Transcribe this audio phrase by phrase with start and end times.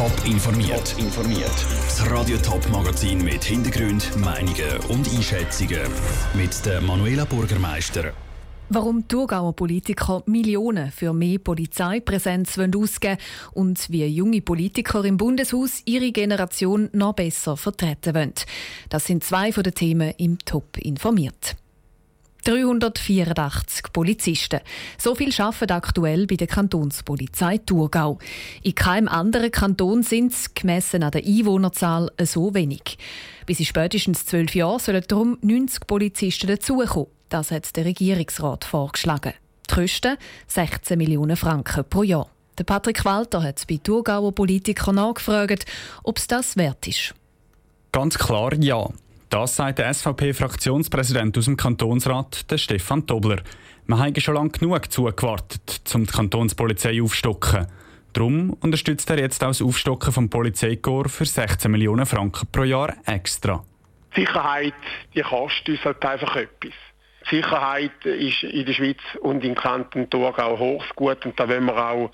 [0.00, 0.94] Top informiert.
[0.96, 1.66] informiert.
[1.84, 5.82] Das Radio Top Magazin mit Hintergrund, Meinungen und Einschätzungen
[6.32, 8.14] mit der Manuela Bürgermeister.
[8.70, 13.18] Warum Thurgauer Politiker Millionen für mehr Polizeipräsenz ausgeben
[13.52, 18.32] und wie junge Politiker im Bundeshaus ihre Generation noch besser vertreten wollen.
[18.88, 21.56] Das sind zwei von den Themen im Top informiert.
[22.44, 24.60] 384 Polizisten.
[24.98, 28.18] So viel arbeiten aktuell bei der Kantonspolizei Thurgau.
[28.62, 32.98] In keinem anderen Kanton sind es, gemessen an der Einwohnerzahl, so wenig.
[33.46, 37.08] Bis in spätestens zwölf Jahren sollen darum 90 Polizisten dazukommen.
[37.28, 39.34] Das hat der Regierungsrat vorgeschlagen.
[39.70, 40.16] Die Kosten
[40.48, 42.28] 16 Millionen Franken pro Jahr.
[42.58, 45.64] Der Patrick Walter hat bei Thurgauer Politikern nachgefragt,
[46.02, 47.14] ob es das wert ist.
[47.92, 48.88] Ganz klar ja.
[49.30, 53.36] Das sagt der SVP-Fraktionspräsident aus dem Kantonsrat, der Stefan Tobler.
[53.86, 57.68] Wir haben schon lange genug zugewartet, um die Kantonspolizei aufstocken.
[58.12, 62.96] Darum unterstützt er jetzt auch das Aufstocken vom Polizeikorps für 16 Millionen Franken pro Jahr
[63.06, 63.62] extra.
[64.16, 64.74] Sicherheit,
[65.14, 66.72] die kostet uns halt einfach etwas.
[67.30, 72.10] Sicherheit ist in der Schweiz und im Kanton Thurgau hochgut und da wollen wir auch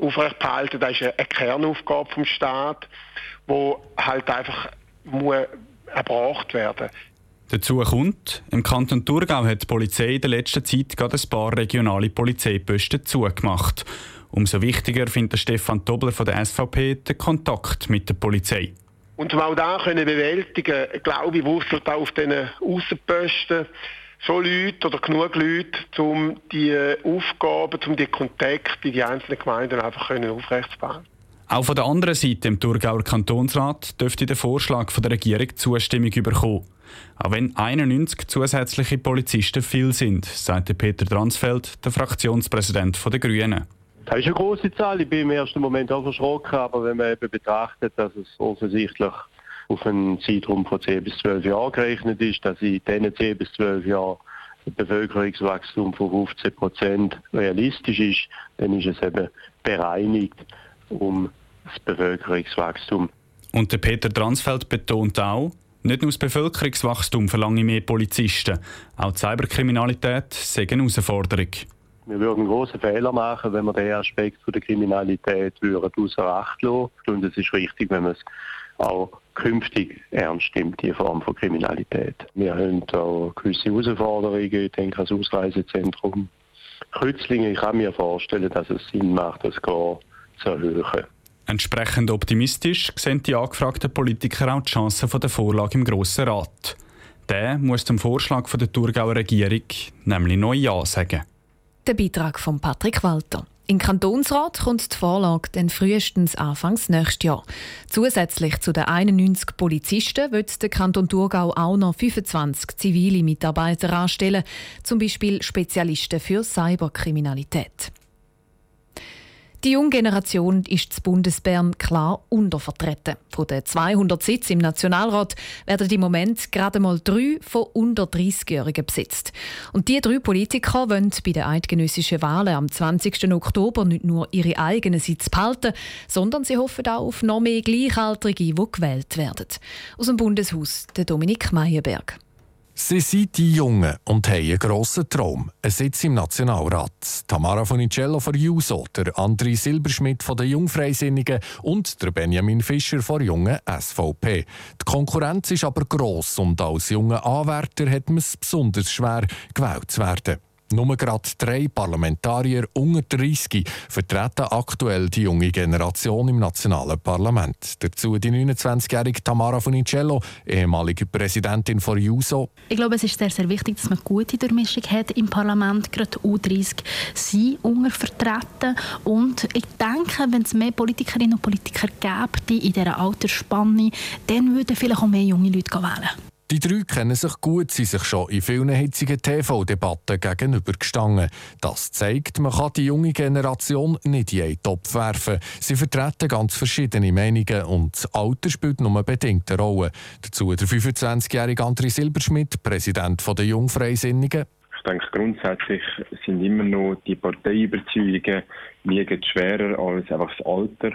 [0.00, 0.80] aufrecht behalten.
[0.80, 2.88] Das ist eine Kernaufgabe vom Staat,
[3.46, 4.70] wo halt einfach
[5.04, 5.44] muss
[5.94, 6.90] erbracht werden.
[7.50, 11.56] Dazu kommt, im Kanton Thurgau hat die Polizei in der letzten Zeit gerade ein paar
[11.56, 13.84] regionale Polizeiposten zugemacht.
[14.30, 18.72] Umso wichtiger findet Stefan Tobler von der SVP den Kontakt mit der Polizei.
[19.16, 23.66] Und um auch da können bewältigen, glaube ich, wurzelt auf diesen Außenposten
[24.18, 29.80] schon Leute oder genug Leute, um die Aufgaben, um die Kontakte in die einzelnen Gemeinden
[29.80, 31.13] einfach aufrechtzuerhalten.
[31.46, 36.10] Auch von der anderen Seite im Thurgauer Kantonsrat dürfte der Vorschlag von der Regierung Zustimmung
[36.10, 36.64] bekommen.
[37.18, 43.66] Auch wenn 91 zusätzliche Polizisten viel sind, sagte Peter Dransfeld, der Fraktionspräsident der Grünen.
[44.06, 45.00] Das ist eine große Zahl.
[45.00, 49.12] Ich bin im ersten Moment auch verschrocken, aber wenn man eben betrachtet, dass es offensichtlich
[49.68, 53.52] auf einen Zeitraum von 10 bis 12 Jahren gerechnet ist, dass in diesen 10 bis
[53.52, 54.16] 12 Jahren
[54.66, 59.28] ein Bevölkerungswachstum von 15 Prozent realistisch ist, dann ist es eben
[59.62, 60.34] bereinigt
[60.88, 61.30] um
[61.64, 63.08] das Bevölkerungswachstum.
[63.52, 65.52] Und der Peter Dransfeld betont auch,
[65.82, 68.58] nicht nur das Bevölkerungswachstum verlange mehr Polizisten,
[68.96, 71.48] auch die Cyberkriminalität sei eine Herausforderung.
[72.06, 76.90] Wir würden einen großen Fehler machen, wenn wir den Aspekt der Kriminalität außer Acht lassen.
[77.06, 78.18] Und es ist richtig, wenn man es
[78.78, 82.16] auch künftig ernst nimmt, die Form von Kriminalität.
[82.34, 86.28] Wir haben auch gewisse Herausforderungen, ich denke an das Ausreisezentrum
[86.92, 87.52] Kützlingen.
[87.52, 89.98] Ich kann mir vorstellen, dass es Sinn macht, das gar
[90.42, 91.06] zu erhöhen.
[91.46, 96.76] Entsprechend optimistisch sehen die angefragten Politiker auch die Chancen der Vorlage im Grossen Rat.
[97.28, 99.62] Der muss dem Vorschlag der Thurgauer Regierung
[100.04, 101.22] nämlich neu Ja sagen.
[101.86, 103.46] Der Beitrag von Patrick Walter.
[103.66, 107.44] Im Kantonsrat kommt die Vorlage dann frühestens Anfangs nächstes Jahr.
[107.88, 114.44] Zusätzlich zu den 91 Polizisten wird der Kanton Thurgau auch noch 25 zivile Mitarbeiter anstellen,
[114.82, 117.90] zum Beispiel Spezialisten für Cyberkriminalität.
[119.64, 123.16] Die junge Generation ist zu Bundesbern klar untervertreten.
[123.30, 128.84] Von den 200 Sitzen im Nationalrat werden im Moment gerade mal drei von unter 30-Jährigen
[128.84, 129.32] besetzt.
[129.72, 133.32] Und die drei Politiker wollen bei den eidgenössischen Wahlen am 20.
[133.32, 135.72] Oktober nicht nur ihre eigenen Sitze behalten,
[136.08, 139.46] sondern sie hoffen auch auf noch mehr Gleichaltrige, die gewählt werden.
[139.96, 142.18] Aus dem Bundeshaus der Dominik Meyerberg.
[142.76, 145.48] Sie sind die Jungen und haben einen grossen Traum.
[145.62, 147.22] Ein Sitz im Nationalrat.
[147.28, 153.22] Tamara Funicello von Juso, der André Silberschmidt von den Jungfreisinnigen und der Benjamin Fischer von
[153.22, 154.44] jungen SVP.
[154.80, 159.24] Die Konkurrenz ist aber gross und als junger Anwärter hat man es besonders schwer,
[159.54, 160.38] gewählt zu werden.
[160.74, 167.74] Nur gerade drei Parlamentarier unter 30 vertreten aktuell die junge Generation im nationalen Parlament.
[167.78, 172.50] Dazu die 29-jährige Tamara Funicello, ehemalige Präsidentin von JUSO.
[172.68, 175.92] Ich glaube, es ist sehr, sehr wichtig, dass man gute Durchmischung hat im Parlament.
[175.92, 176.78] Gerade U30
[177.14, 178.74] sind untervertreten.
[179.04, 183.90] Und ich denke, wenn es mehr Politikerinnen und Politiker gäbe, die in dieser Altersspanne,
[184.26, 186.23] dann würden vielleicht auch mehr junge Leute wählen.
[186.50, 191.30] Die drei kennen sich gut, sind sich schon in vielen hitzigen TV-Debatten gegenübergestanden.
[191.62, 195.38] Das zeigt, man kann die junge Generation nicht in einen Topf werfen.
[195.58, 199.04] Sie vertreten ganz verschiedene Meinungen und das Alter spielt nur eine
[199.58, 199.90] Rolle.
[200.20, 204.44] Dazu der 25-jährige André Silberschmidt, Präsident der Jungfreisinnigen.
[204.76, 205.82] Ich denke, grundsätzlich
[206.26, 208.42] sind immer noch die Parteiüberzeugungen
[209.32, 210.92] schwerer als einfach das Alter.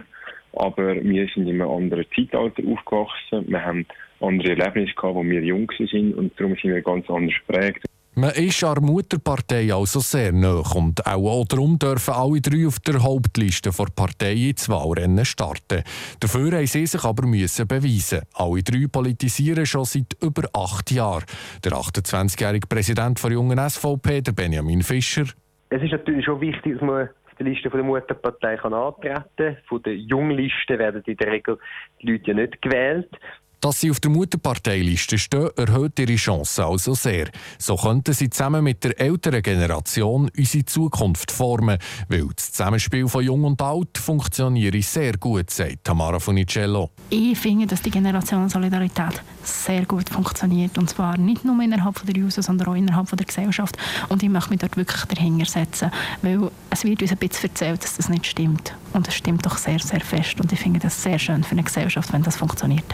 [0.53, 3.45] Aber wir sind in einem anderen Zeitalter aufgewachsen.
[3.47, 3.87] Wir haben
[4.21, 7.85] andere Erlebnisse gehabt, wo wir jung sind und darum sind wir ganz anders geprägt.
[8.15, 12.79] Man ist an der Mutterpartei also sehr nah und auch darum dürfen alle drei auf
[12.79, 15.83] der Hauptliste der Partei ins Wahlrennen starten.
[16.19, 18.23] Dafür haben sie sich aber müssen beweisen.
[18.33, 21.23] Alle drei politisieren schon seit über acht Jahren.
[21.63, 25.25] Der 28-jährige Präsident der jungen SVP, der Benjamin Fischer.
[25.69, 29.57] Es ist natürlich schon wichtig, dass man auf der Liste der Mutterpartei kann antreten kann.
[29.69, 31.57] Von der Jungliste werden in der Regel
[32.01, 33.09] die Leute ja nicht gewählt.
[33.61, 37.29] Dass sie auf der Mutterparteiliste stehen, erhöht ihre Chancen also sehr.
[37.57, 41.77] So könnten sie zusammen mit der älteren Generation unsere Zukunft formen,
[42.07, 46.89] weil das Zusammenspiel von Jung und Alt funktioniert sehr gut, sagt Tamara Funicello.
[47.09, 50.77] Ich finde, dass die Generationensolidarität sehr gut funktioniert.
[50.77, 53.77] Und zwar nicht nur innerhalb der User, sondern auch innerhalb der Gesellschaft.
[54.09, 55.91] Und ich möchte mich dort wirklich dahinter setzen,
[56.21, 58.73] weil es wird uns ein bisschen erzählt, dass das nicht stimmt.
[58.93, 60.39] Und es stimmt doch sehr, sehr fest.
[60.39, 62.85] Und ich finde das sehr schön für eine Gesellschaft, wenn das funktioniert.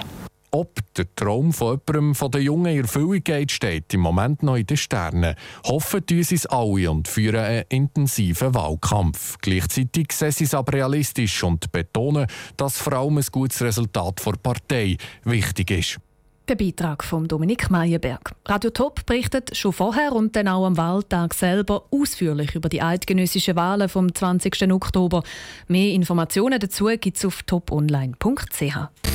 [0.55, 4.55] Ob der Traum von jemandem von den Jungen in Erfüllung geht, steht im Moment noch
[4.55, 5.35] in den Sternen.
[5.65, 9.37] Hoffen sie es alle und führen einen intensiven Wahlkampf.
[9.41, 14.31] Gleichzeitig sehen sie es aber realistisch und betonen, dass vor allem ein gutes Resultat der
[14.41, 15.97] Partei wichtig ist.
[16.47, 18.31] Der Beitrag von Dominik Meyerberg.
[18.45, 23.57] Radio Top berichtet schon vorher und dann auch am Wahltag selber ausführlich über die eidgenössischen
[23.57, 24.71] Wahlen vom 20.
[24.71, 25.21] Oktober.
[25.67, 29.14] Mehr Informationen dazu gibt es auf toponline.ch.